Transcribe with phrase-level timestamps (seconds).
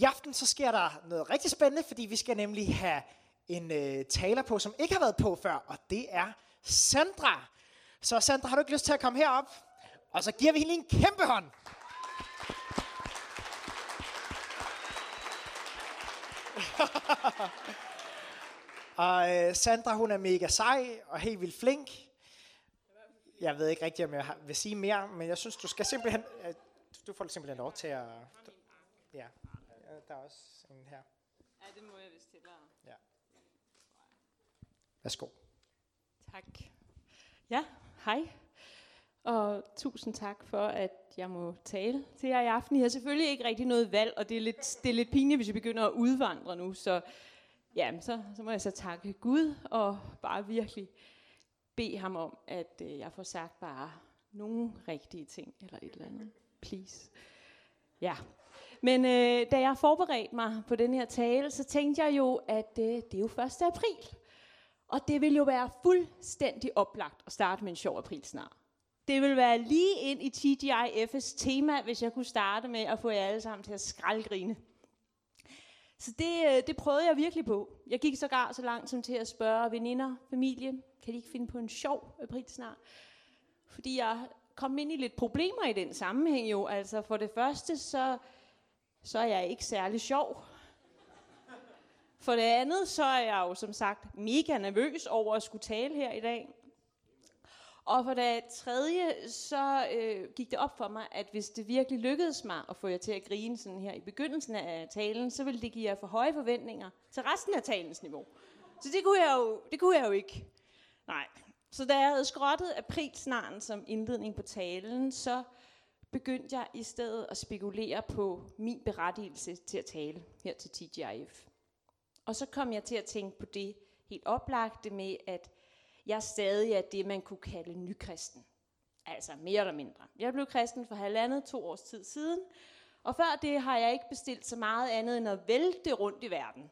[0.00, 3.02] I aften så sker der noget rigtig spændende, fordi vi skal nemlig have
[3.48, 7.48] en øh, taler på, som ikke har været på før, og det er Sandra.
[8.00, 9.44] Så Sandra, har du ikke lyst til at komme herop?
[10.10, 11.50] Og så giver vi hende en kæmpe hånd.
[19.06, 21.90] og øh, Sandra, hun er mega sej og helt vildt flink.
[23.40, 26.24] Jeg ved ikke rigtig, om jeg vil sige mere, men jeg synes, du skal simpelthen...
[26.44, 26.54] Øh,
[27.06, 28.04] du får simpelthen lov til at...
[29.14, 29.26] Ja,
[30.08, 31.02] der er også en her.
[31.60, 32.54] Ja, det må jeg vist hellere.
[32.86, 32.94] Ja.
[35.02, 35.26] Værsgo.
[36.32, 36.44] Tak.
[37.50, 37.64] Ja,
[38.04, 38.28] hej.
[39.24, 42.76] Og tusind tak for, at jeg må tale til jer i aften.
[42.76, 45.38] Jeg har selvfølgelig ikke rigtig noget valg, og det er lidt, det er lidt pinligt,
[45.38, 46.74] hvis vi begynder at udvandre nu.
[46.74, 47.00] Så,
[47.76, 50.88] ja, så, så må jeg så takke Gud og bare virkelig
[51.76, 53.92] bede ham om, at øh, jeg får sagt bare
[54.32, 56.32] nogle rigtige ting, eller et eller andet.
[56.60, 57.10] Please.
[58.00, 58.16] Ja.
[58.82, 62.78] Men øh, da jeg forberedte mig på den her tale, så tænkte jeg jo, at
[62.78, 63.32] øh, det er jo 1.
[63.62, 64.16] april.
[64.88, 68.56] Og det vil jo være fuldstændig oplagt at starte med en sjov april snart.
[69.08, 73.10] Det vil være lige ind i TGIF's tema, hvis jeg kunne starte med at få
[73.10, 74.56] jer alle sammen til at skraldgrine.
[75.98, 77.72] Så det, øh, det prøvede jeg virkelig på.
[77.86, 81.46] Jeg gik sågar så langt som til at spørge veninder, familie, kan de ikke finde
[81.46, 82.76] på en sjov april snart?
[83.66, 86.66] Fordi jeg kom ind i lidt problemer i den sammenhæng jo.
[86.66, 88.18] Altså for det første, så,
[89.02, 90.44] så er jeg ikke særlig sjov.
[92.20, 95.94] For det andet, så er jeg jo som sagt mega nervøs over at skulle tale
[95.94, 96.54] her i dag.
[97.84, 102.00] Og for det tredje, så øh, gik det op for mig, at hvis det virkelig
[102.00, 105.44] lykkedes mig at få jer til at grine sådan her i begyndelsen af talen, så
[105.44, 108.26] ville det give jer for høje forventninger til resten af talens niveau.
[108.82, 110.44] Så det kunne jeg jo, det kunne jeg jo ikke.
[111.06, 111.26] Nej.
[111.70, 115.42] Så da jeg havde skrottet aprilsnaren som indledning på talen, så
[116.12, 121.46] begyndte jeg i stedet at spekulere på min berettigelse til at tale her til TGIF.
[122.24, 125.50] Og så kom jeg til at tænke på det helt oplagte med, at
[126.06, 128.44] jeg stadig er det, man kunne kalde nykristen.
[129.06, 130.04] Altså mere eller mindre.
[130.18, 132.40] Jeg blev kristen for halvandet, to års tid siden,
[133.02, 136.30] og før det har jeg ikke bestilt så meget andet end at vælte rundt i
[136.30, 136.70] verden.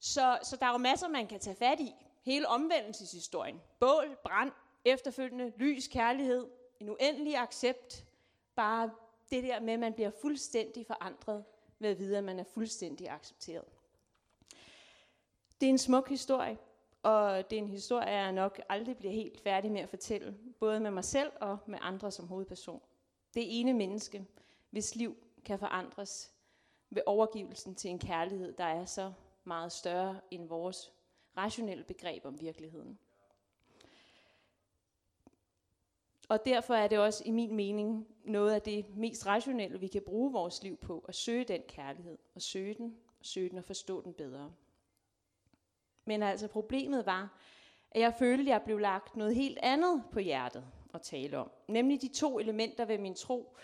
[0.00, 1.94] Så, så der er jo masser, man kan tage fat i.
[2.22, 3.62] Hele omvendelseshistorien.
[3.80, 4.52] Bål, brand,
[4.84, 6.46] efterfølgende lys, kærlighed,
[6.80, 8.05] en uendelig accept.
[8.56, 8.90] Bare
[9.30, 11.44] det der med, at man bliver fuldstændig forandret
[11.78, 13.64] ved at vide, at man er fuldstændig accepteret.
[15.60, 16.58] Det er en smuk historie,
[17.02, 20.80] og det er en historie, jeg nok aldrig bliver helt færdig med at fortælle, både
[20.80, 22.80] med mig selv og med andre som hovedperson.
[23.34, 24.26] Det ene menneske,
[24.70, 26.32] hvis liv kan forandres
[26.90, 29.12] ved overgivelsen til en kærlighed, der er så
[29.44, 30.92] meget større end vores
[31.36, 32.98] rationelle begreb om virkeligheden.
[36.28, 40.02] Og derfor er det også i min mening noget af det mest rationelle, vi kan
[40.02, 43.64] bruge vores liv på, at søge den kærlighed, og søge den, og søge den og
[43.64, 44.52] forstå den bedre.
[46.04, 47.38] Men altså problemet var,
[47.90, 51.50] at jeg følte, at jeg blev lagt noget helt andet på hjertet at tale om.
[51.68, 53.56] Nemlig de to elementer ved min tro,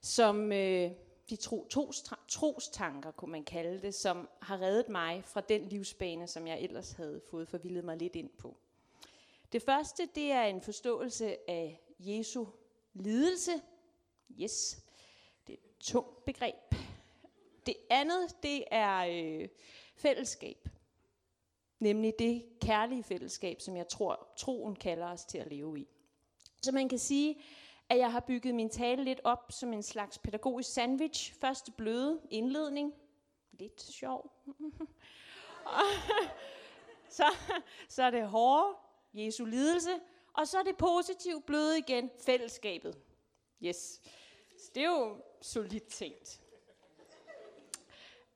[0.00, 0.90] som øh,
[1.30, 6.26] de tro, tos, trostanker, kunne man kalde det, som har reddet mig fra den livsbane,
[6.26, 8.56] som jeg ellers havde fået forvildet mig lidt ind på.
[9.52, 12.46] Det første, det er en forståelse af Jesu
[12.94, 13.52] lidelse.
[14.40, 14.82] Yes,
[15.46, 16.74] det er et tungt begreb.
[17.66, 19.48] Det andet, det er øh,
[19.96, 20.68] fællesskab.
[21.78, 25.88] Nemlig det kærlige fællesskab, som jeg tror, troen kalder os til at leve i.
[26.62, 27.42] Så man kan sige,
[27.88, 31.34] at jeg har bygget min tale lidt op som en slags pædagogisk sandwich.
[31.34, 32.94] Første bløde indledning.
[33.52, 34.32] Lidt sjov.
[37.08, 37.24] så,
[37.88, 38.76] så er det hårde,
[39.14, 39.90] Jesu lidelse.
[40.36, 42.98] Og så er det positivt bløde igen, fællesskabet.
[43.62, 44.00] Yes.
[44.58, 46.40] Så det er jo solidt tænkt.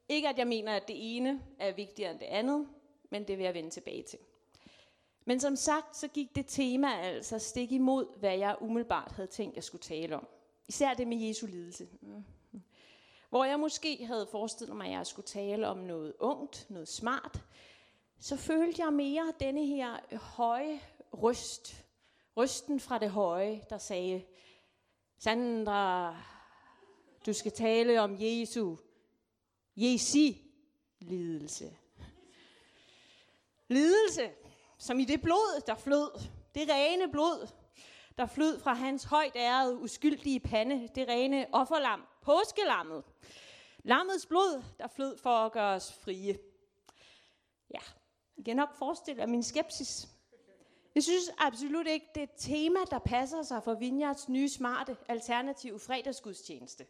[0.08, 2.68] Ikke at jeg mener, at det ene er vigtigere end det andet,
[3.10, 4.18] men det vil jeg vende tilbage til.
[5.24, 9.56] Men som sagt, så gik det tema altså stik imod, hvad jeg umiddelbart havde tænkt,
[9.56, 10.28] jeg skulle tale om.
[10.68, 11.88] Især det med Jesu lidelse.
[13.28, 17.42] Hvor jeg måske havde forestillet mig, at jeg skulle tale om noget ungt, noget smart,
[18.18, 20.80] så følte jeg mere denne her høje
[21.12, 21.84] røst.
[22.40, 24.24] Røsten fra det høje, der sagde,
[25.18, 26.16] Sandra,
[27.26, 28.76] du skal tale om Jesu,
[29.76, 30.50] Jesi
[31.00, 31.76] lidelse.
[33.68, 34.30] Lidelse,
[34.78, 36.20] som i det blod, der flød.
[36.54, 37.48] Det rene blod,
[38.18, 40.88] der flød fra hans højt ærede, uskyldige pande.
[40.94, 43.04] Det rene offerlam, påskelammet.
[43.82, 46.38] Lammets blod, der flød for at gøre os frie.
[47.70, 47.80] Ja,
[48.36, 50.08] jeg kan nok forestille jer min skepsis.
[50.94, 54.96] Jeg synes absolut ikke, det er et tema, der passer sig for Vineyards nye smarte
[55.08, 56.86] alternative fredagsgudstjeneste.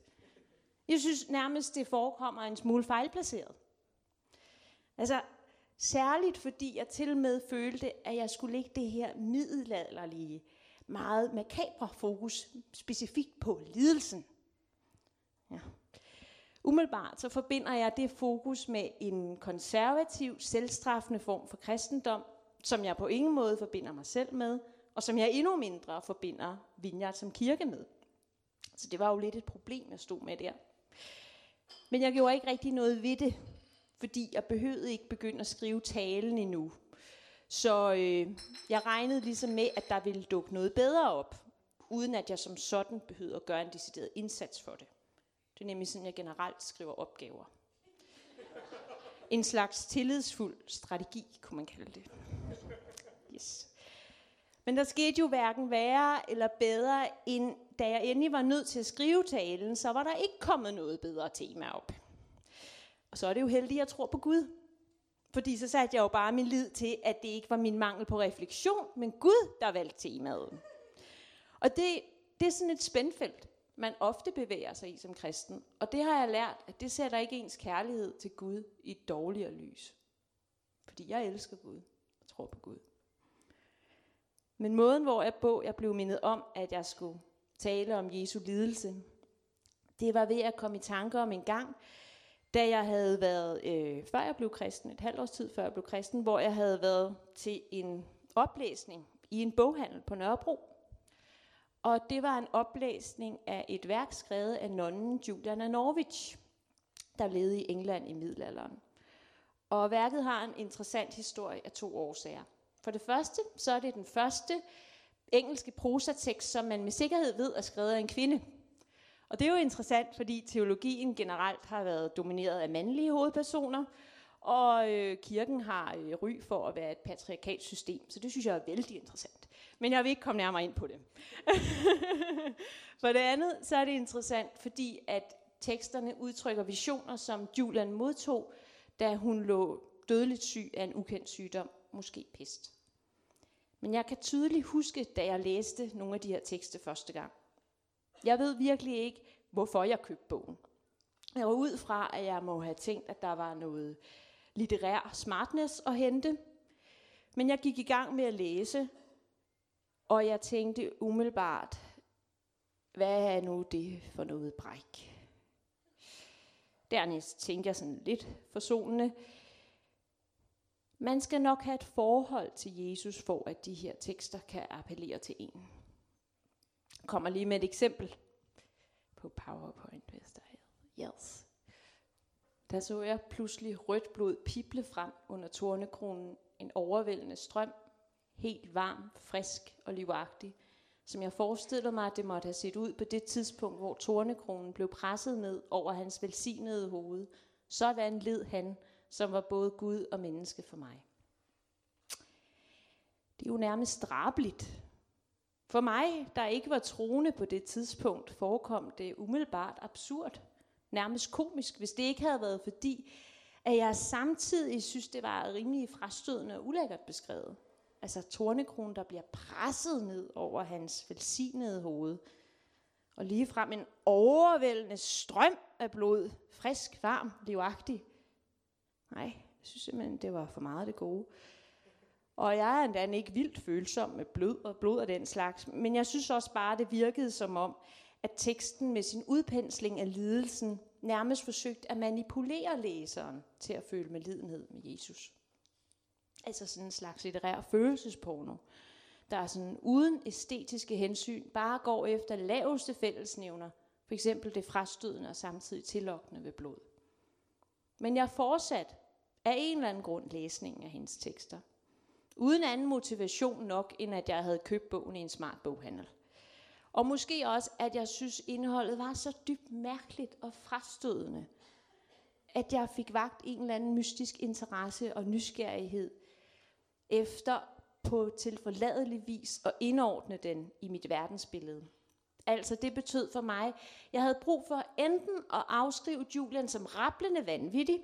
[0.88, 3.54] Jeg synes nærmest, det forekommer en smule fejlplaceret.
[4.98, 5.20] Altså,
[5.78, 10.42] særligt fordi jeg til med følte, at jeg skulle lægge det her middelalderlige,
[10.86, 14.24] meget makabre fokus specifikt på lidelsen.
[15.50, 15.60] Ja.
[16.64, 22.22] Umiddelbart så forbinder jeg det fokus med en konservativ, selvstraffende form for kristendom,
[22.62, 24.58] som jeg på ingen måde forbinder mig selv med,
[24.94, 27.84] og som jeg endnu mindre forbinder Vineyard som kirke med.
[28.76, 30.52] Så det var jo lidt et problem, jeg stod med der.
[31.90, 33.34] Men jeg gjorde ikke rigtig noget ved det,
[33.98, 36.72] fordi jeg behøvede ikke begynde at skrive talen endnu.
[37.48, 41.34] Så øh, jeg regnede ligesom med, at der ville dukke noget bedre op,
[41.88, 44.86] uden at jeg som sådan behøvede at gøre en decideret indsats for det.
[45.54, 47.59] Det er nemlig sådan, jeg generelt skriver opgaver.
[49.30, 52.02] En slags tillidsfuld strategi, kunne man kalde det.
[53.34, 53.68] Yes.
[54.64, 58.78] Men der skete jo hverken værre eller bedre, end da jeg endelig var nødt til
[58.78, 61.92] at skrive talen, så var der ikke kommet noget bedre tema op.
[63.10, 64.56] Og så er det jo heldigt, at jeg tror på Gud.
[65.32, 68.06] Fordi så satte jeg jo bare min lid til, at det ikke var min mangel
[68.06, 70.60] på refleksion, men Gud, der valgte temaet.
[71.60, 72.00] Og det,
[72.40, 73.49] det er sådan et spændfelt,
[73.80, 75.64] man ofte bevæger sig i som kristen.
[75.78, 79.08] Og det har jeg lært, at det sætter ikke ens kærlighed til Gud i et
[79.08, 79.94] dårligere lys.
[80.84, 81.80] Fordi jeg elsker Gud
[82.20, 82.78] og tror på Gud.
[84.58, 87.20] Men måden, hvor jeg bog, jeg blev mindet om, at jeg skulle
[87.58, 88.94] tale om Jesu lidelse,
[90.00, 91.76] det var ved at komme i tanke om en gang,
[92.54, 95.72] da jeg havde været, øh, før jeg blev kristen, et halvt års tid før jeg
[95.72, 100.69] blev kristen, hvor jeg havde været til en oplæsning i en boghandel på Nørrebro.
[101.82, 106.36] Og det var en oplæsning af et værk skrevet af nonnen Juliana Norwich,
[107.18, 108.80] der levede i England i middelalderen.
[109.70, 112.42] Og værket har en interessant historie af to årsager.
[112.80, 114.54] For det første, så er det den første
[115.32, 118.40] engelske prosatekst, som man med sikkerhed ved er skrevet af en kvinde.
[119.28, 123.84] Og det er jo interessant, fordi teologien generelt har været domineret af mandlige hovedpersoner,
[124.40, 128.46] og øh, kirken har øh, ry for at være et patriarkalt system, så det synes
[128.46, 129.39] jeg er vældig interessant.
[129.80, 131.00] Men jeg vil ikke komme nærmere ind på det.
[133.00, 138.52] for det andet, så er det interessant, fordi at teksterne udtrykker visioner, som Julian modtog,
[139.00, 142.72] da hun lå dødeligt syg af en ukendt sygdom, måske pest.
[143.80, 147.32] Men jeg kan tydeligt huske, da jeg læste nogle af de her tekster første gang.
[148.24, 150.58] Jeg ved virkelig ikke, hvorfor jeg købte bogen.
[151.34, 153.96] Jeg var ud fra, at jeg må have tænkt, at der var noget
[154.54, 156.38] litterær smartness at hente.
[157.34, 158.88] Men jeg gik i gang med at læse,
[160.10, 161.80] og jeg tænkte umiddelbart,
[162.94, 165.16] hvad er nu det for noget bræk?
[166.90, 169.12] Dernæst tænkte jeg sådan lidt forsonende,
[170.98, 175.18] man skal nok have et forhold til Jesus, for at de her tekster kan appellere
[175.18, 175.68] til en.
[177.00, 178.16] Jeg kommer lige med et eksempel
[179.16, 181.08] på PowerPoint, hvis der er.
[181.08, 181.46] Yes.
[182.70, 186.36] Der så jeg pludselig rødt blod pible frem under tornekronen.
[186.58, 187.72] En overvældende strøm,
[188.40, 190.54] helt varm, frisk og livagtig,
[191.04, 194.72] som jeg forestillede mig, at det måtte have set ud på det tidspunkt, hvor tornekronen
[194.72, 197.26] blev presset ned over hans velsignede hoved.
[197.68, 198.76] Sådan led han,
[199.10, 201.02] som var både Gud og menneske for mig.
[203.38, 204.82] Det er jo nærmest drabeligt.
[205.66, 210.40] For mig, der ikke var troende på det tidspunkt, forekom det umiddelbart absurd.
[210.90, 213.12] Nærmest komisk, hvis det ikke havde været fordi,
[213.64, 217.56] at jeg samtidig synes, det var rimelig frastødende og ulækkert beskrevet.
[218.02, 222.18] Altså tornekronen, der bliver presset ned over hans velsignede hoved.
[223.16, 228.04] Og lige frem en overvældende strøm af blod, frisk, varm, livagtig.
[229.10, 231.26] Nej, jeg synes simpelthen, det var for meget det gode.
[232.36, 235.96] Og jeg er endda ikke vildt følsom med blod og blod og den slags, men
[235.96, 237.76] jeg synes også bare, det virkede som om,
[238.22, 244.08] at teksten med sin udpensling af lidelsen nærmest forsøgte at manipulere læseren til at føle
[244.08, 245.32] med lidenhed med Jesus.
[246.46, 248.54] Altså sådan en slags litterær følelsesporno,
[249.30, 253.70] der er sådan uden æstetiske hensyn bare går efter laveste fællesnævner,
[254.06, 256.78] for eksempel det frastødende og samtidig tillokkende ved blod.
[257.98, 258.96] Men jeg fortsat
[259.44, 261.60] af en eller anden grund læsningen af hendes tekster.
[262.36, 266.08] Uden anden motivation nok, end at jeg havde købt bogen i en smart boghandel.
[266.92, 271.46] Og måske også, at jeg synes, indholdet var så dybt mærkeligt og frastødende,
[272.54, 276.10] at jeg fik vagt en eller anden mystisk interesse og nysgerrighed
[277.10, 277.60] efter
[278.02, 281.88] på tilforladelig vis at indordne den i mit verdensbillede.
[282.46, 283.72] Altså det betød for mig,
[284.12, 288.02] jeg havde brug for enten at afskrive Julian som rablende vanvittig,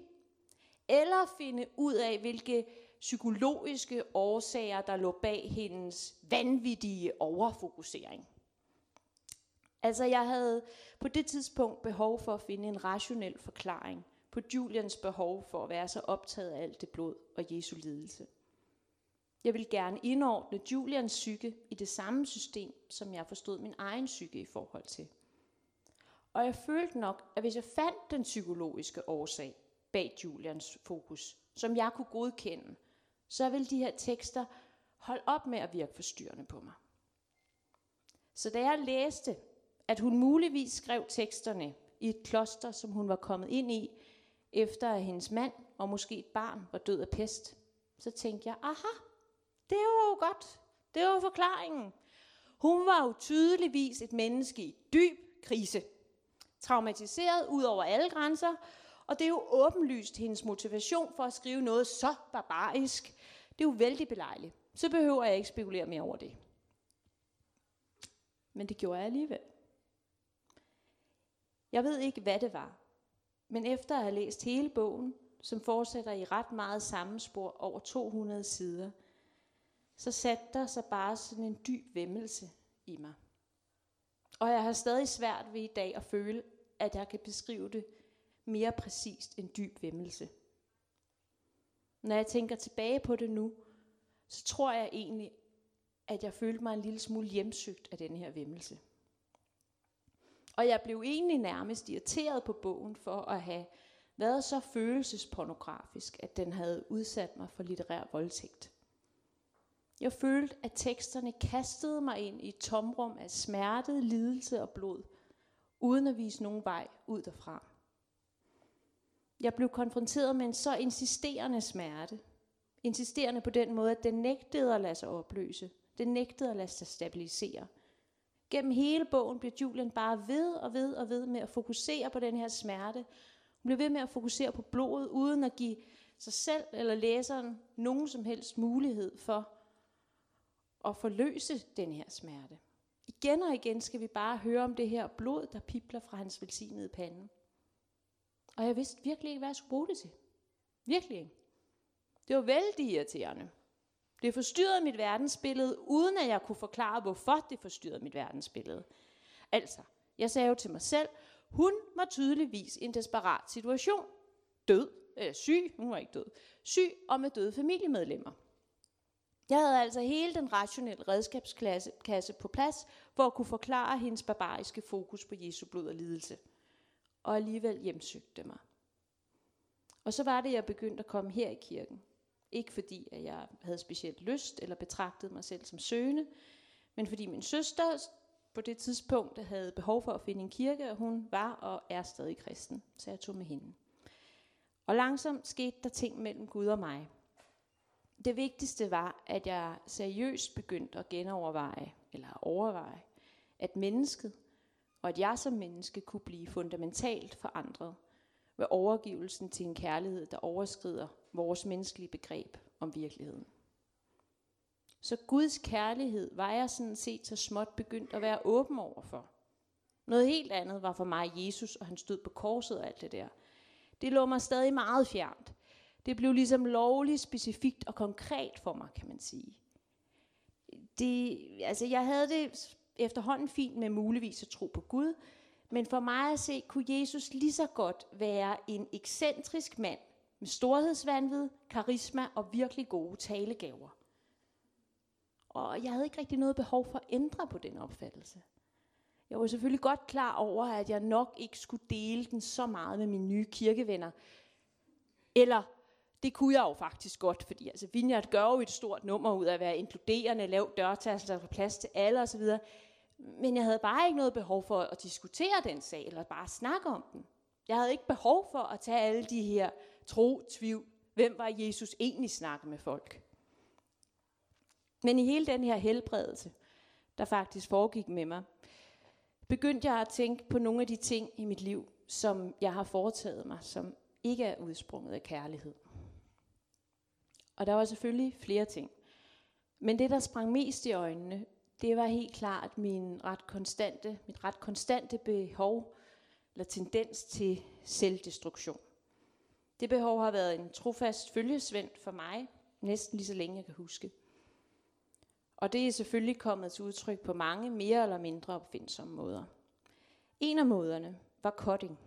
[0.89, 2.67] eller finde ud af, hvilke
[3.01, 8.29] psykologiske årsager, der lå bag hendes vanvittige overfokusering.
[9.83, 10.63] Altså jeg havde
[11.01, 15.71] på det tidspunkt behov for at finde en rationel forklaring på Julians behov for at
[15.71, 18.27] være så optaget af alt det blod og Jesu lidelse.
[19.47, 24.07] Jeg vil gerne indordne Julians psyke i det samme system, som jeg forstod min egen
[24.07, 25.09] psyke i forhold til.
[26.33, 29.55] Og jeg følte nok, at hvis jeg fandt den psykologiske årsag
[29.93, 32.77] bag Julians fokus, som jeg kunne godkende,
[33.29, 34.45] så ville de her tekster
[34.97, 36.75] holde op med at virke forstyrrende på mig.
[38.35, 39.37] Så da jeg læste,
[39.89, 43.91] at hun muligvis skrev teksterne i et kloster, som hun var kommet ind i,
[44.53, 47.57] efter at hendes mand og måske et barn var død af pest,
[47.99, 49.06] så tænkte jeg, aha,
[49.71, 50.61] det var jo godt.
[50.95, 51.93] Det var forklaringen.
[52.59, 55.83] Hun var jo tydeligvis et menneske i dyb krise.
[56.61, 58.55] Traumatiseret ud over alle grænser,
[59.07, 63.05] og det er jo åbenlyst hendes motivation for at skrive noget så barbarisk.
[63.59, 64.55] Det er jo vældig belejligt.
[64.75, 66.37] Så behøver jeg ikke spekulere mere over det.
[68.53, 69.41] Men det gjorde jeg alligevel.
[71.73, 72.77] Jeg ved ikke, hvad det var.
[73.49, 77.79] Men efter at have læst hele bogen, som fortsætter i ret meget samme spor over
[77.79, 78.91] 200 sider,
[79.97, 82.51] så satte der sig bare sådan en dyb vemmelse
[82.87, 83.15] i mig.
[84.39, 86.43] Og jeg har stadig svært ved i dag at føle,
[86.79, 87.87] at jeg kan beskrive det
[88.45, 90.29] mere præcist end dyb vemmelse.
[92.03, 93.55] Når jeg tænker tilbage på det nu,
[94.29, 95.33] så tror jeg egentlig,
[96.09, 98.79] at jeg følte mig en lille smule hjemsøgt af den her vemmelse.
[100.57, 103.67] Og jeg blev egentlig nærmest irriteret på bogen for at have
[104.17, 108.76] været så følelsespornografisk, at den havde udsat mig for litterær voldtægt.
[110.01, 115.03] Jeg følte, at teksterne kastede mig ind i et tomrum af smerte, lidelse og blod,
[115.81, 117.63] uden at vise nogen vej ud derfra.
[119.41, 122.19] Jeg blev konfronteret med en så insisterende smerte,
[122.83, 126.69] insisterende på den måde, at den nægtede at lade sig opløse, den nægtede at lade
[126.69, 127.67] sig stabilisere.
[128.51, 132.21] Gennem hele bogen bliver Julian bare ved og ved og ved med at fokusere på
[132.21, 133.05] den her smerte.
[133.63, 135.77] Hun bliver ved med at fokusere på blodet, uden at give
[136.19, 139.56] sig selv eller læseren nogen som helst mulighed for
[140.87, 142.59] at forløse den her smerte.
[143.07, 146.43] Igen og igen skal vi bare høre om det her blod, der pipler fra hans
[146.43, 147.29] velsignede pande.
[148.57, 150.11] Og jeg vidste virkelig ikke, hvad jeg skulle bruge det til.
[150.85, 151.35] Virkelig ikke.
[152.29, 153.51] Det var vældig irriterende.
[154.23, 158.85] Det forstyrrede mit verdensbillede, uden at jeg kunne forklare, hvorfor det forstyrrede mit verdensbillede.
[159.53, 159.83] Altså,
[160.19, 161.09] jeg sagde jo til mig selv,
[161.51, 164.07] hun var tydeligvis i en desperat situation.
[164.69, 166.27] Død, øh, syg, hun var ikke død,
[166.63, 168.33] syg og med døde familiemedlemmer.
[169.49, 174.83] Jeg havde altså hele den rationelle redskabskasse på plads, for at kunne forklare hendes barbariske
[174.83, 176.39] fokus på Jesu blod og lidelse.
[177.23, 178.59] Og alligevel hjemsøgte mig.
[180.05, 182.03] Og så var det, jeg begyndte at komme her i kirken.
[182.53, 186.27] Ikke fordi, at jeg havde specielt lyst eller betragtede mig selv som søgende,
[186.95, 187.99] men fordi min søster
[188.55, 192.03] på det tidspunkt havde behov for at finde en kirke, og hun var og er
[192.03, 193.75] stadig kristen, så jeg tog med hende.
[194.87, 197.11] Og langsomt skete der ting mellem Gud og mig.
[198.27, 203.03] Det vigtigste var, at jeg seriøst begyndte at genoverveje, eller overveje,
[203.59, 204.33] at mennesket,
[205.03, 207.95] og at jeg som menneske kunne blive fundamentalt forandret
[208.57, 213.47] ved overgivelsen til en kærlighed, der overskrider vores menneskelige begreb om virkeligheden.
[215.01, 219.31] Så Guds kærlighed var jeg sådan set så småt begyndt at være åben over for.
[220.07, 223.13] Noget helt andet var for mig Jesus, og han stod på korset og alt det
[223.13, 223.29] der.
[224.01, 225.56] Det lå mig stadig meget fjernt.
[226.07, 229.55] Det blev ligesom lovligt, specifikt og konkret for mig, kan man sige.
[230.99, 235.15] Det, altså jeg havde det efterhånden fint med muligvis at tro på Gud,
[235.71, 239.99] men for mig at se, kunne Jesus lige så godt være en ekscentrisk mand
[240.41, 243.97] med storhedsvandvid, karisma og virkelig gode talegaver.
[245.49, 248.43] Og jeg havde ikke rigtig noget behov for at ændre på den opfattelse.
[249.31, 252.99] Jeg var selvfølgelig godt klar over, at jeg nok ikke skulle dele den så meget
[252.99, 254.11] med mine nye kirkevenner.
[255.35, 255.63] Eller
[256.23, 259.45] det kunne jeg jo faktisk godt, fordi altså, Vineyard gør jo et stort nummer ud
[259.45, 262.43] af at være inkluderende, lav dørtassel, der er plads til alle osv.
[263.19, 266.89] Men jeg havde bare ikke noget behov for at diskutere den sag, eller bare snakke
[266.89, 267.27] om den.
[267.69, 269.71] Jeg havde ikke behov for at tage alle de her
[270.07, 270.85] tro, tvivl.
[271.15, 273.23] Hvem var Jesus egentlig snakke med folk?
[275.03, 276.53] Men i hele den her helbredelse,
[277.19, 278.43] der faktisk foregik med mig,
[279.49, 282.85] begyndte jeg at tænke på nogle af de ting i mit liv, som jeg har
[282.85, 283.95] foretaget mig, som
[284.25, 285.75] ikke er udsprunget af kærlighed.
[287.57, 288.91] Og der var selvfølgelig flere ting.
[289.79, 291.47] Men det, der sprang mest i øjnene,
[291.81, 295.97] det var helt klart min ret konstante, mit ret konstante behov
[296.55, 298.81] eller tendens til selvdestruktion.
[299.81, 302.49] Det behov har været en trofast følgesvend for mig,
[302.81, 304.11] næsten lige så længe jeg kan huske.
[305.57, 309.45] Og det er selvfølgelig kommet til udtryk på mange mere eller mindre opfindsomme måder.
[310.41, 311.99] En af måderne var cutting.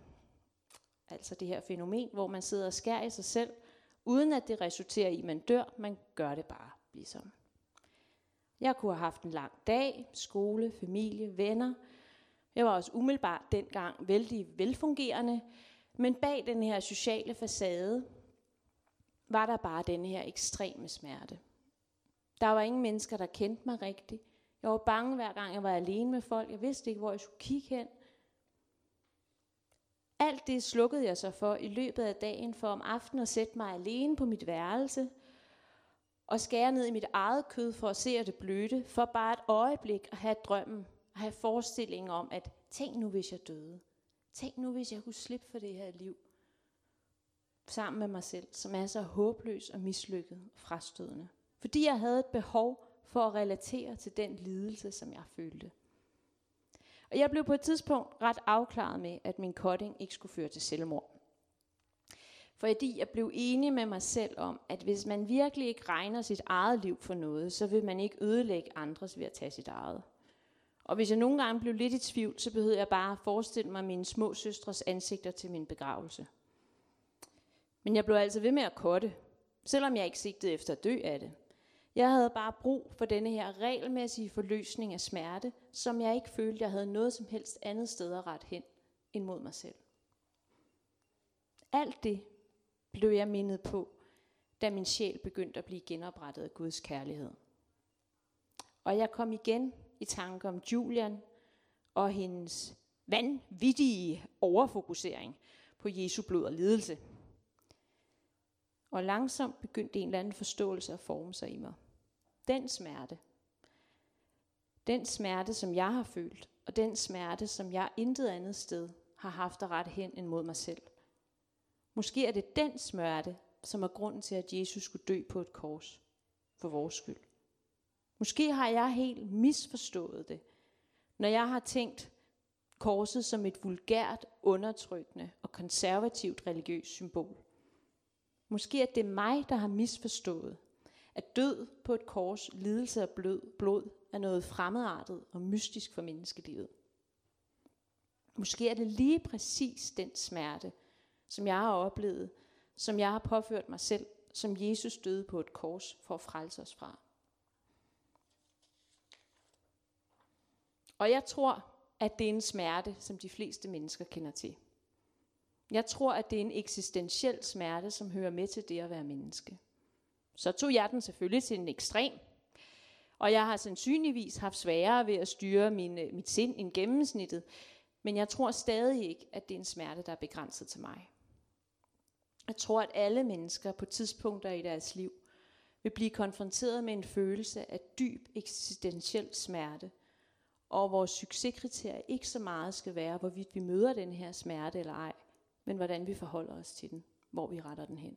[1.08, 3.50] Altså det her fænomen, hvor man sidder og skærer i sig selv,
[4.04, 5.64] uden at det resulterer i, at man dør.
[5.76, 7.32] Man gør det bare ligesom.
[8.60, 11.74] Jeg kunne have haft en lang dag, skole, familie, venner.
[12.54, 15.40] Jeg var også umiddelbart dengang vældig velfungerende,
[15.96, 18.04] men bag den her sociale facade
[19.28, 21.38] var der bare den her ekstreme smerte.
[22.40, 24.22] Der var ingen mennesker, der kendte mig rigtigt.
[24.62, 26.50] Jeg var bange hver gang, jeg var alene med folk.
[26.50, 27.86] Jeg vidste ikke, hvor jeg skulle kigge hen.
[30.20, 33.58] Alt det slukkede jeg så for i løbet af dagen, for om aftenen at sætte
[33.58, 35.08] mig alene på mit værelse
[36.26, 39.32] og skære ned i mit eget kød for at se at det bløde, for bare
[39.32, 43.80] et øjeblik at have drømmen, at have forestillingen om, at tænk nu, hvis jeg døde.
[44.32, 46.16] Tænk nu, hvis jeg kunne slippe for det her liv
[47.66, 51.28] sammen med mig selv, som er så håbløs og mislykket og frastødende.
[51.58, 55.70] Fordi jeg havde et behov for at relatere til den lidelse, som jeg følte.
[57.10, 60.48] Og jeg blev på et tidspunkt ret afklaret med, at min cutting ikke skulle føre
[60.48, 61.10] til selvmord.
[62.56, 66.42] Fordi jeg blev enig med mig selv om, at hvis man virkelig ikke regner sit
[66.46, 70.02] eget liv for noget, så vil man ikke ødelægge andres ved at tage sit eget.
[70.84, 73.70] Og hvis jeg nogle gange blev lidt i tvivl, så behøvede jeg bare at forestille
[73.70, 76.26] mig mine små søstres ansigter til min begravelse.
[77.82, 79.14] Men jeg blev altså ved med at kotte,
[79.64, 81.32] selvom jeg ikke sigtede efter at dø af det.
[81.94, 86.62] Jeg havde bare brug for denne her regelmæssige forløsning af smerte, som jeg ikke følte,
[86.62, 88.62] jeg havde noget som helst andet sted at rette hen
[89.12, 89.74] end mod mig selv.
[91.72, 92.24] Alt det
[92.92, 93.88] blev jeg mindet på,
[94.60, 97.30] da min sjæl begyndte at blive genoprettet af Guds kærlighed.
[98.84, 101.22] Og jeg kom igen i tanke om Julian
[101.94, 105.36] og hendes vanvittige overfokusering
[105.78, 106.98] på Jesu blod og lidelse.
[108.90, 111.72] Og langsomt begyndte en eller anden forståelse at forme sig i mig.
[112.48, 113.18] Den smerte,
[114.90, 119.30] den smerte, som jeg har følt, og den smerte, som jeg intet andet sted har
[119.30, 120.82] haft at rette hen end mod mig selv.
[121.94, 125.52] Måske er det den smerte, som er grunden til, at Jesus skulle dø på et
[125.52, 126.00] kors
[126.56, 127.20] for vores skyld.
[128.18, 130.40] Måske har jeg helt misforstået det,
[131.18, 132.12] når jeg har tænkt
[132.78, 137.44] korset som et vulgært, undertrykkende og konservativt religiøst symbol.
[138.48, 140.56] Måske er det mig, der har misforstået,
[141.14, 146.02] at død på et kors, lidelse og blod, blod er noget fremmedartet og mystisk for
[146.02, 146.68] menneskelivet.
[148.34, 150.72] Måske er det lige præcis den smerte,
[151.28, 152.30] som jeg har oplevet,
[152.76, 156.62] som jeg har påført mig selv, som Jesus døde på et kors for at frelse
[156.62, 156.98] os fra.
[160.98, 161.64] Og jeg tror,
[162.00, 164.56] at det er en smerte, som de fleste mennesker kender til.
[165.70, 169.04] Jeg tror, at det er en eksistentiel smerte, som hører med til det at være
[169.04, 169.58] menneske.
[170.36, 172.12] Så tog jeg den selvfølgelig til en ekstrem.
[173.20, 177.42] Og jeg har sandsynligvis haft sværere ved at styre min, øh, mit sind end gennemsnittet.
[178.02, 181.10] Men jeg tror stadig ikke, at det er en smerte, der er begrænset til mig.
[182.46, 185.12] Jeg tror, at alle mennesker på tidspunkter i deres liv
[185.82, 189.90] vil blive konfronteret med en følelse af dyb eksistentiel smerte,
[190.68, 194.94] og vores succeskriterie ikke så meget skal være, hvorvidt vi møder den her smerte eller
[194.94, 195.12] ej,
[195.64, 198.16] men hvordan vi forholder os til den, hvor vi retter den hen.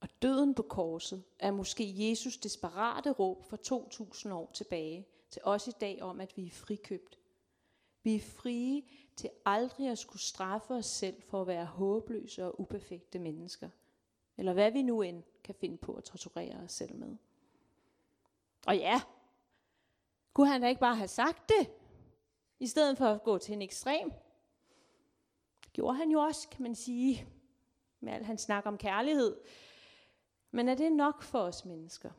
[0.00, 5.68] Og døden på korset er måske Jesus desperate råb for 2000 år tilbage til os
[5.68, 7.18] i dag om, at vi er frikøbt.
[8.02, 8.82] Vi er frie
[9.16, 13.68] til aldrig at skulle straffe os selv for at være håbløse og uperfekte mennesker.
[14.36, 17.16] Eller hvad vi nu end kan finde på at torturere os selv med.
[18.66, 19.00] Og ja,
[20.32, 21.70] kunne han da ikke bare have sagt det,
[22.60, 24.12] i stedet for at gå til en ekstrem?
[25.64, 27.28] Det gjorde han jo også, kan man sige,
[28.00, 29.36] med al hans snak om kærlighed.
[30.50, 32.10] Men er det nok for os mennesker?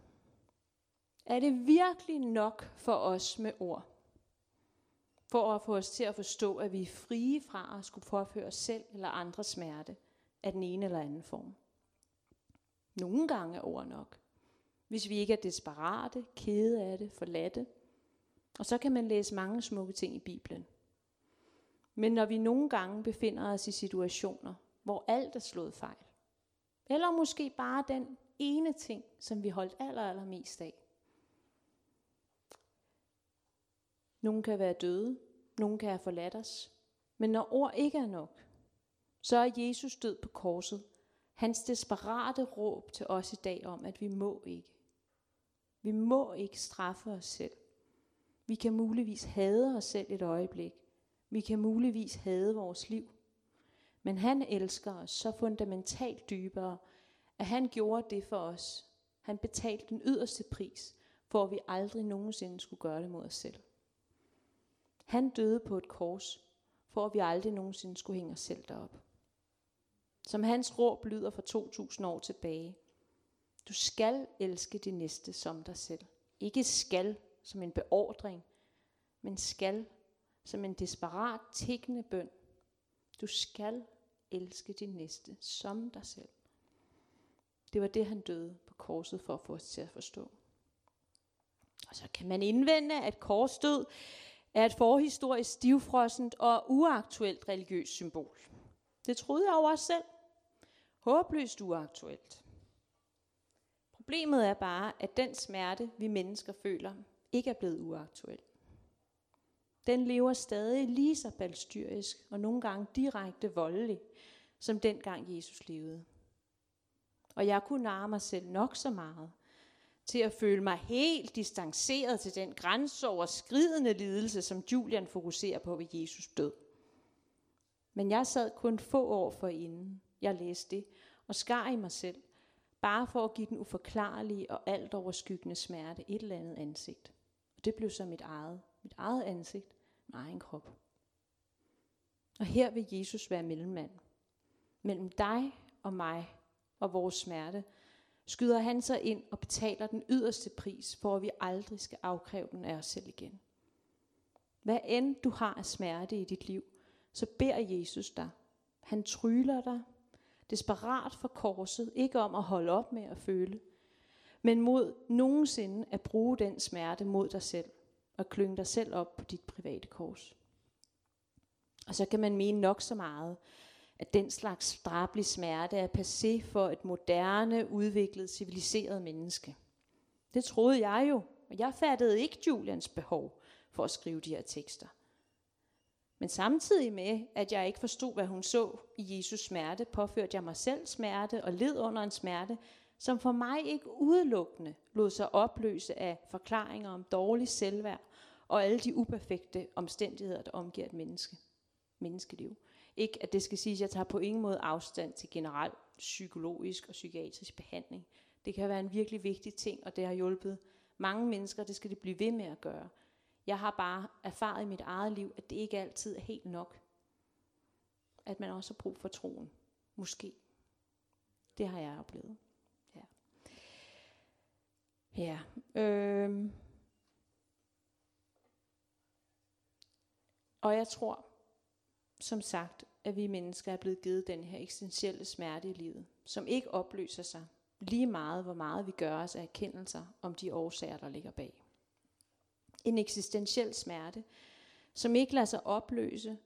[1.25, 3.85] Er det virkelig nok for os med ord?
[5.27, 8.45] For at få os til at forstå, at vi er frie fra at skulle påføre
[8.45, 9.95] os selv eller andre smerte
[10.43, 11.55] af den ene eller anden form.
[12.95, 14.19] Nogle gange er ord nok.
[14.87, 17.65] Hvis vi ikke er desperate, kede af det, forladte.
[18.59, 20.65] Og så kan man læse mange smukke ting i Bibelen.
[21.95, 25.95] Men når vi nogle gange befinder os i situationer, hvor alt er slået fejl,
[26.89, 30.73] eller måske bare den ene ting, som vi holdt aller, aller mest af.
[34.21, 35.19] Nogle kan være døde,
[35.59, 36.71] nogle kan have forladt os.
[37.17, 38.43] Men når ord ikke er nok,
[39.21, 40.83] så er Jesus død på korset.
[41.33, 44.73] Hans desperate råb til os i dag om, at vi må ikke.
[45.81, 47.51] Vi må ikke straffe os selv.
[48.45, 50.73] Vi kan muligvis hade os selv et øjeblik.
[51.29, 53.11] Vi kan muligvis hade vores liv.
[54.03, 56.77] Men han elsker os så fundamentalt dybere,
[57.37, 58.85] at han gjorde det for os.
[59.21, 60.95] Han betalte den yderste pris,
[61.27, 63.55] for at vi aldrig nogensinde skulle gøre det mod os selv.
[65.05, 66.45] Han døde på et kors,
[66.89, 68.97] for at vi aldrig nogensinde skulle hænge os selv derop.
[70.27, 72.77] Som hans råb lyder for 2000 år tilbage.
[73.67, 76.05] Du skal elske din næste som dig selv.
[76.39, 78.43] Ikke skal som en beordring,
[79.21, 79.85] men skal
[80.43, 82.29] som en desperat tækkende bøn.
[83.21, 83.85] Du skal
[84.31, 86.29] elske din næste som dig selv.
[87.73, 90.31] Det var det, han døde på korset for at få os til at forstå.
[91.89, 93.85] Og så kan man indvende, at korsdød
[94.53, 98.39] er et forhistorisk stivfrossent og uaktuelt religiøst symbol.
[99.05, 100.03] Det troede jeg over os selv.
[100.99, 102.45] Håbløst uaktuelt.
[103.91, 106.93] Problemet er bare, at den smerte, vi mennesker føler,
[107.31, 108.39] ikke er blevet uaktuel.
[109.87, 113.99] Den lever stadig lige så balstyrisk og nogle gange direkte voldelig,
[114.59, 116.03] som dengang Jesus levede.
[117.35, 119.31] Og jeg kunne narre mig selv nok så meget,
[120.05, 125.85] til at føle mig helt distanceret til den grænseoverskridende lidelse, som Julian fokuserer på ved
[125.93, 126.51] Jesus død.
[127.93, 130.85] Men jeg sad kun få år for inden jeg læste det,
[131.27, 132.21] og skar i mig selv,
[132.81, 137.13] bare for at give den uforklarlige og alt overskyggende smerte et eller andet ansigt.
[137.57, 139.75] Og det blev så mit eget, mit eget ansigt,
[140.07, 140.69] min egen krop.
[142.39, 143.91] Og her vil Jesus være mellemmand.
[144.81, 145.51] Mellem dig
[145.83, 146.35] og mig
[146.79, 147.63] og vores smerte,
[148.25, 152.47] skyder han sig ind og betaler den yderste pris, for at vi aldrig skal afkræve
[152.51, 153.39] den af os selv igen.
[154.61, 156.63] Hvad end du har af smerte i dit liv,
[157.13, 158.29] så beder Jesus dig.
[158.79, 159.81] Han tryller dig,
[160.49, 163.59] desperat for korset, ikke om at holde op med at føle,
[164.41, 167.71] men mod nogensinde at bruge den smerte mod dig selv,
[168.19, 170.35] og klynge dig selv op på dit private kors.
[171.87, 173.37] Og så kan man mene nok så meget,
[173.99, 179.55] at den slags drabelig smerte er passé for et moderne, udviklet, civiliseret menneske.
[180.33, 183.39] Det troede jeg jo, og jeg fattede ikke Julians behov
[183.71, 184.87] for at skrive de her tekster.
[186.19, 190.43] Men samtidig med, at jeg ikke forstod, hvad hun så i Jesus smerte, påførte jeg
[190.43, 192.57] mig selv smerte og led under en smerte,
[192.97, 198.01] som for mig ikke udelukkende lod sig opløse af forklaringer om dårlig selvværd
[198.49, 201.37] og alle de uperfekte omstændigheder, der omgiver et menneske,
[201.99, 202.57] menneskeliv.
[202.97, 206.87] Ikke at det skal siges, at jeg tager på ingen måde afstand til generel psykologisk
[206.87, 208.07] og psykiatrisk behandling.
[208.45, 210.57] Det kan være en virkelig vigtig ting, og det har hjulpet
[210.97, 212.89] mange mennesker, det skal det blive ved med at gøre.
[213.47, 216.79] Jeg har bare erfaret i mit eget liv, at det ikke altid er helt nok.
[218.25, 219.49] At man også har brug for troen.
[219.95, 220.33] Måske.
[221.57, 222.37] Det har jeg oplevet.
[222.95, 223.01] Ja.
[225.17, 225.39] Ja.
[225.81, 226.49] Øh.
[230.61, 231.25] Og jeg tror,
[232.19, 236.47] som sagt, at vi mennesker er blevet givet den her eksistentielle smerte i livet, som
[236.47, 237.45] ikke opløser sig
[237.79, 241.63] lige meget, hvor meget vi gør os af erkendelser om de årsager, der ligger bag.
[242.85, 244.23] En eksistentiel smerte,
[244.93, 246.37] som ikke lader sig opløse,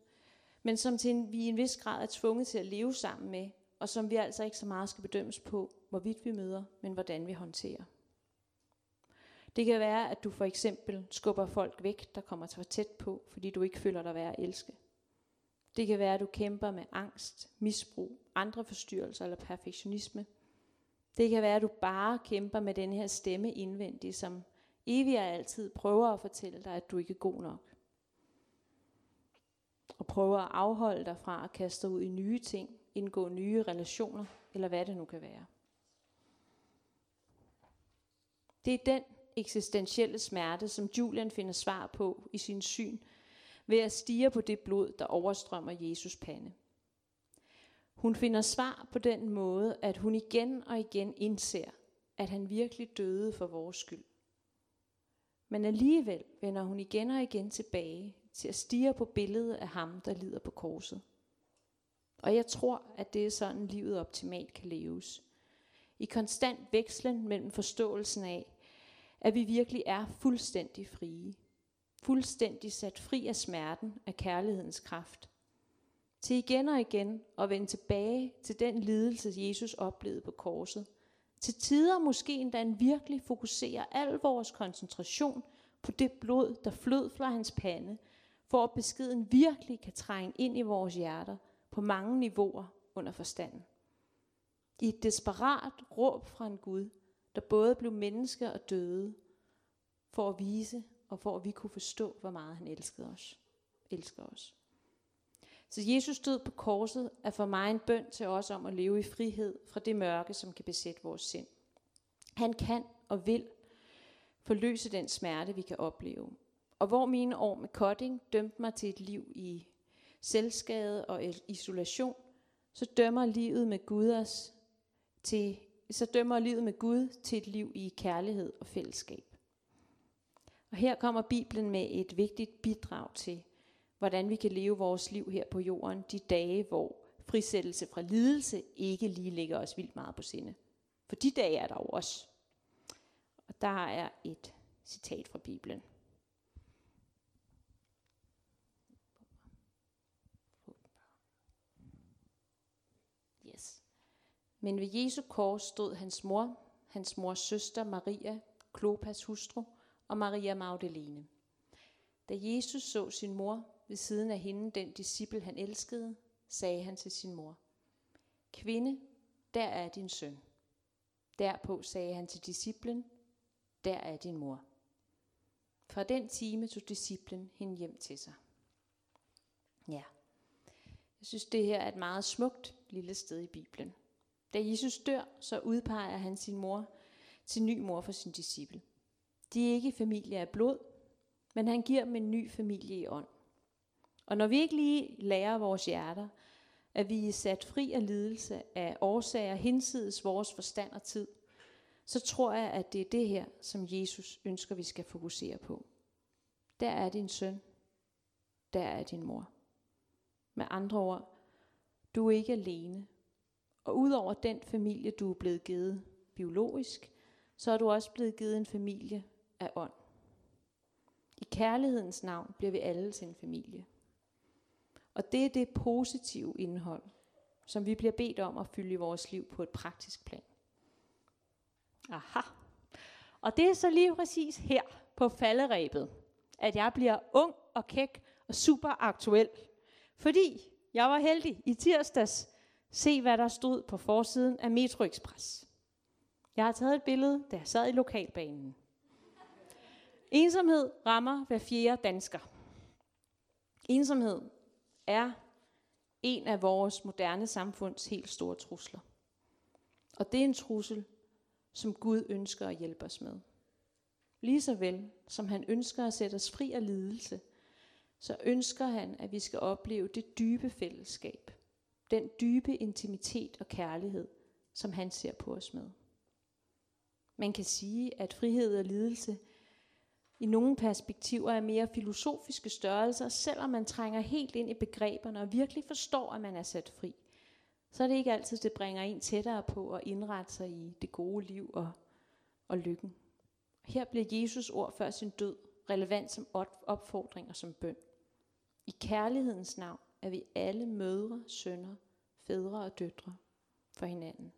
[0.63, 3.32] men som til en, vi i en vis grad er tvunget til at leve sammen
[3.32, 3.49] med,
[3.80, 7.28] og som vi altså ikke så meget skal bedømmes på, hvorvidt vi møder, men hvordan
[7.28, 7.84] vi håndterer.
[9.56, 13.24] Det kan være, at du for eksempel skubber folk væk, der kommer for tæt på,
[13.30, 14.74] fordi du ikke føler dig værd at elske.
[15.76, 20.26] Det kan være, at du kæmper med angst, misbrug, andre forstyrrelser eller perfektionisme.
[21.18, 24.44] Det kan være, at du bare kæmper med den her stemme indvendigt, som
[24.86, 27.76] evig og altid prøver at fortælle dig, at du ikke er god nok.
[29.98, 33.63] Og prøver at afholde dig fra at kaste dig ud i nye ting, indgå nye
[33.63, 35.46] relationer, eller hvad det nu kan være.
[38.66, 39.04] Det er den
[39.36, 42.98] eksistentielle smerte, som Julian finder svar på i sin syn
[43.67, 46.52] ved at stige på det blod, der overstrømmer Jesus pande.
[47.96, 51.72] Hun finder svar på den måde, at hun igen og igen indser,
[52.17, 54.04] at han virkelig døde for vores skyld.
[55.50, 60.02] Men alligevel vender hun igen og igen tilbage til at stige på billedet af ham,
[60.02, 61.02] der lider på korset.
[62.17, 65.24] Og jeg tror, at det er sådan, livet optimalt kan leves.
[66.00, 68.53] I konstant vekslen mellem forståelsen af,
[69.24, 71.34] at vi virkelig er fuldstændig frie,
[72.04, 75.30] fuldstændig sat fri af smerten af kærlighedens kraft.
[76.22, 80.88] Til igen og igen at vende tilbage til den lidelse, Jesus oplevede på korset.
[81.40, 85.44] Til tider måske endda en virkelig fokuserer al vores koncentration
[85.82, 87.98] på det blod, der flød fra hans pande,
[88.48, 91.38] for at beskeden virkelig kan trænge ind i vores hjerter
[91.72, 93.64] på mange niveauer under forstanden.
[94.82, 96.90] I et desperat råb fra en Gud,
[97.36, 99.13] der både blev mennesker og døde,
[100.10, 103.39] for at vise, og for at vi kunne forstå, hvor meget han elskede os.
[103.91, 104.56] Elsker os.
[105.69, 109.00] Så Jesus død på korset er for mig en bøn til os om at leve
[109.00, 111.48] i frihed fra det mørke, som kan besætte vores sind.
[112.34, 113.48] Han kan og vil
[114.41, 116.30] forløse den smerte, vi kan opleve.
[116.80, 119.67] Og hvor mine år med cutting dømte mig til et liv i
[120.22, 122.15] selvskade og isolation,
[122.74, 124.54] så dømmer livet med Gud os
[125.24, 129.36] til, så dømmer livet med Gud til et liv i kærlighed og fællesskab.
[130.72, 133.43] Og her kommer Bibelen med et vigtigt bidrag til,
[134.00, 136.96] hvordan vi kan leve vores liv her på jorden de dage, hvor
[137.28, 140.54] frisættelse fra lidelse ikke lige ligger os vildt meget på sinde.
[141.10, 142.28] For de dage er der jo også.
[143.48, 144.54] Og der er et
[144.86, 145.84] citat fra Bibelen.
[153.46, 153.84] Yes.
[154.63, 158.39] Men ved Jesu kors stod hans mor, hans mors søster Maria,
[158.73, 159.63] Klopas hustru,
[160.08, 161.28] og Maria Magdalene.
[162.30, 166.15] Da Jesus så sin mor ved siden af hende, den disciple han elskede,
[166.47, 167.58] sagde han til sin mor,
[168.54, 168.99] Kvinde,
[169.54, 170.41] der er din søn.
[171.39, 173.06] Derpå sagde han til disciplen,
[173.84, 174.63] der er din mor.
[175.89, 178.34] Fra den time tog disciplen hende hjem til sig.
[179.88, 180.04] Ja,
[181.19, 183.93] jeg synes det her er et meget smukt lille sted i Bibelen.
[184.54, 186.92] Da Jesus dør, så udpeger han sin mor
[187.46, 188.82] til ny mor for sin disciple.
[189.54, 190.78] De er ikke familie af blod,
[191.56, 193.28] men han giver dem en ny familie i ånd.
[194.26, 196.28] Og når vi ikke lige lærer vores hjerter,
[196.94, 201.28] at vi er sat fri af lidelse af årsager hinsides vores forstand og tid,
[202.06, 205.86] så tror jeg, at det er det her, som Jesus ønsker, vi skal fokusere på.
[206.80, 207.62] Der er din søn.
[208.74, 209.50] Der er din mor.
[210.56, 211.46] Med andre ord,
[212.16, 213.08] du er ikke alene.
[213.84, 216.04] Og udover den familie, du er blevet givet
[216.36, 217.12] biologisk,
[217.58, 219.24] så er du også blevet givet en familie
[219.60, 219.91] af ånd.
[221.38, 223.86] I kærlighedens navn bliver vi alle til en familie.
[225.13, 227.04] Og det er det positive indhold,
[227.65, 230.41] som vi bliver bedt om at fylde i vores liv på et praktisk plan.
[232.10, 232.39] Aha.
[233.41, 234.82] Og det er så lige præcis her
[235.15, 236.10] på falderæbet,
[236.60, 239.50] at jeg bliver ung og kæk og super aktuel.
[240.17, 240.60] Fordi
[240.93, 242.53] jeg var heldig i tirsdags
[242.93, 245.67] se, hvad der stod på forsiden af Metro Express.
[246.56, 248.75] Jeg har taget et billede, da jeg sad i lokalbanen.
[250.32, 252.39] Ensomhed rammer hver fjerde dansker.
[253.84, 254.41] Ensomhed
[255.08, 255.32] er
[256.21, 258.99] en af vores moderne samfunds helt store trusler.
[260.17, 261.06] Og det er en trussel,
[261.73, 263.39] som Gud ønsker at hjælpe os med.
[264.41, 267.39] Lige vel som han ønsker at sætte os fri af lidelse,
[268.19, 271.51] så ønsker han, at vi skal opleve det dybe fællesskab,
[272.12, 274.28] den dybe intimitet og kærlighed,
[274.74, 275.89] som han ser på os med.
[277.38, 279.38] Man kan sige, at frihed og lidelse
[280.39, 285.54] i nogle perspektiver er mere filosofiske størrelser, selvom man trænger helt ind i begreberne og
[285.54, 287.16] virkelig forstår, at man er sat fri,
[287.92, 291.12] så er det ikke altid, det bringer en tættere på at indrette sig i det
[291.12, 291.92] gode liv og,
[292.68, 293.16] og lykken.
[293.82, 295.58] Her bliver Jesus ord før sin død
[295.89, 296.48] relevant som
[296.88, 297.96] opfordring og som bøn.
[298.88, 301.96] I kærlighedens navn er vi alle mødre, sønner,
[302.42, 303.36] fædre og døtre
[303.92, 304.54] for hinanden.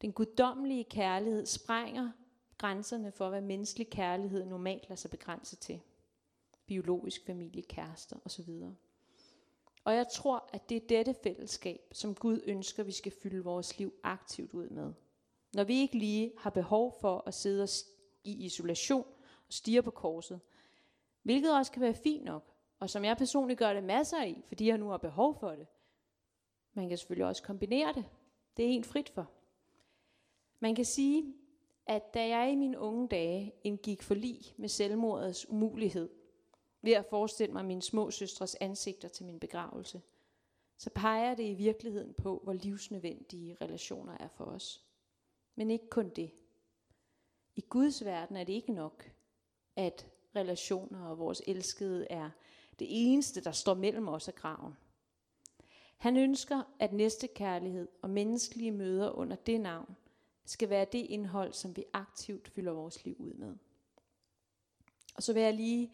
[0.00, 2.10] Den guddommelige kærlighed sprænger
[2.58, 5.80] grænserne for, hvad menneskelig kærlighed normalt lader sig begrænse til.
[6.66, 8.50] Biologisk familie, kærester osv.
[9.84, 13.78] Og jeg tror, at det er dette fællesskab, som Gud ønsker, vi skal fylde vores
[13.78, 14.92] liv aktivt ud med.
[15.52, 17.66] Når vi ikke lige har behov for at sidde
[18.24, 19.06] i isolation
[19.46, 20.40] og stige på korset,
[21.22, 22.49] hvilket også kan være fint nok,
[22.80, 25.66] og som jeg personligt gør det masser i, fordi jeg nu har behov for det.
[26.72, 28.04] Man kan selvfølgelig også kombinere det.
[28.56, 29.30] Det er helt frit for.
[30.60, 31.34] Man kan sige,
[31.86, 36.10] at da jeg i mine unge dage indgik forlig med selvmordets umulighed,
[36.82, 40.02] ved at forestille mig mine små søstres ansigter til min begravelse,
[40.76, 44.84] så peger det i virkeligheden på, hvor livsnødvendige relationer er for os.
[45.54, 46.30] Men ikke kun det.
[47.56, 49.10] I Guds verden er det ikke nok,
[49.76, 52.30] at relationer og vores elskede er
[52.80, 54.74] det eneste, der står mellem os og graven.
[55.96, 59.96] Han ønsker, at næste kærlighed og menneskelige møder under det navn
[60.44, 63.56] skal være det indhold, som vi aktivt fylder vores liv ud med.
[65.14, 65.92] Og så vil jeg lige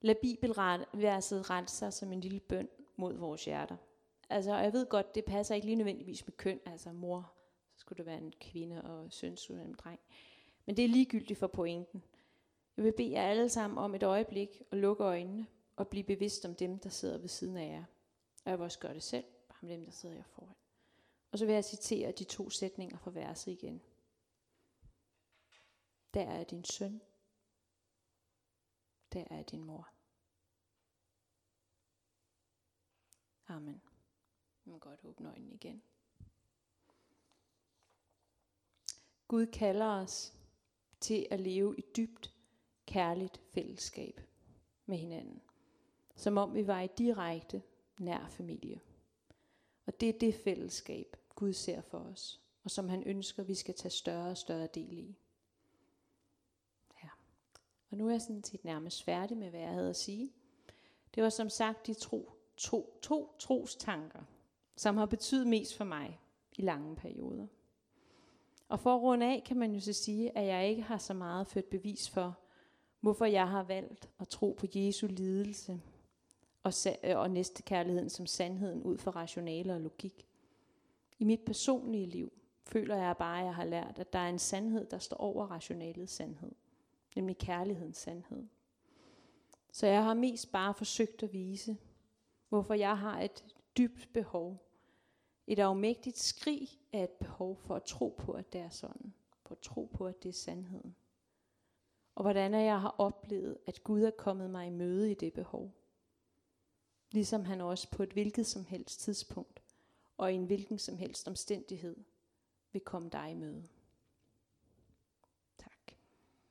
[0.00, 3.76] lade bibelverset rette sig som en lille bøn mod vores hjerter.
[4.30, 7.32] Altså, jeg ved godt, det passer ikke lige nødvendigvis med køn, altså mor,
[7.74, 10.00] så skulle det være en kvinde, og søn skulle være en dreng.
[10.66, 12.02] Men det er ligegyldigt for pointen.
[12.76, 15.46] Jeg vil bede jer alle sammen om et øjeblik og lukke øjnene
[15.82, 17.84] og blive bevidst om dem, der sidder ved siden af jer.
[18.44, 20.56] Og jeg vil også gøre det selv, bare med dem, der sidder jer foran.
[21.32, 23.82] Og så vil jeg citere de to sætninger fra verset igen.
[26.14, 27.00] Der er din søn.
[29.12, 29.88] Der er din mor.
[33.46, 33.82] Amen.
[34.64, 35.82] Man må godt åbne øjnene igen.
[39.28, 40.34] Gud kalder os
[41.00, 42.34] til at leve i dybt,
[42.86, 44.20] kærligt fællesskab
[44.86, 45.42] med hinanden.
[46.22, 47.62] Som om vi var i direkte
[47.98, 48.80] nær familie.
[49.86, 53.74] Og det er det fællesskab, Gud ser for os, og som han ønsker, vi skal
[53.74, 55.16] tage større og større del i.
[57.02, 57.08] Ja.
[57.90, 60.32] Og nu er jeg sådan set nærmest færdig med, hvad jeg havde at sige.
[61.14, 64.22] Det var som sagt de tro, to, to trostanker,
[64.76, 66.20] som har betydet mest for mig
[66.52, 67.46] i lange perioder.
[68.68, 71.14] Og for at runde af, kan man jo så sige, at jeg ikke har så
[71.14, 72.38] meget ført bevis for,
[73.00, 75.80] hvorfor jeg har valgt at tro på Jesu lidelse
[76.62, 76.72] og,
[77.02, 80.26] øh, og næstekærligheden som sandheden ud fra rationale og logik.
[81.18, 82.32] I mit personlige liv
[82.64, 85.46] føler jeg bare, at jeg har lært, at der er en sandhed, der står over
[85.46, 86.52] rationalets sandhed,
[87.16, 88.44] nemlig kærlighedens sandhed.
[89.72, 91.76] Så jeg har mest bare forsøgt at vise,
[92.48, 93.44] hvorfor jeg har et
[93.76, 94.68] dybt behov,
[95.46, 99.54] et afmægtigt skrig af et behov for at tro på, at det er sådan, for
[99.54, 100.96] at tro på, at det er sandheden.
[102.14, 105.72] Og hvordan jeg har oplevet, at Gud er kommet mig i møde i det behov.
[107.12, 109.62] Ligesom han også på et hvilket som helst tidspunkt
[110.16, 111.96] og i en hvilken som helst omstændighed
[112.72, 113.68] vil komme dig i møde.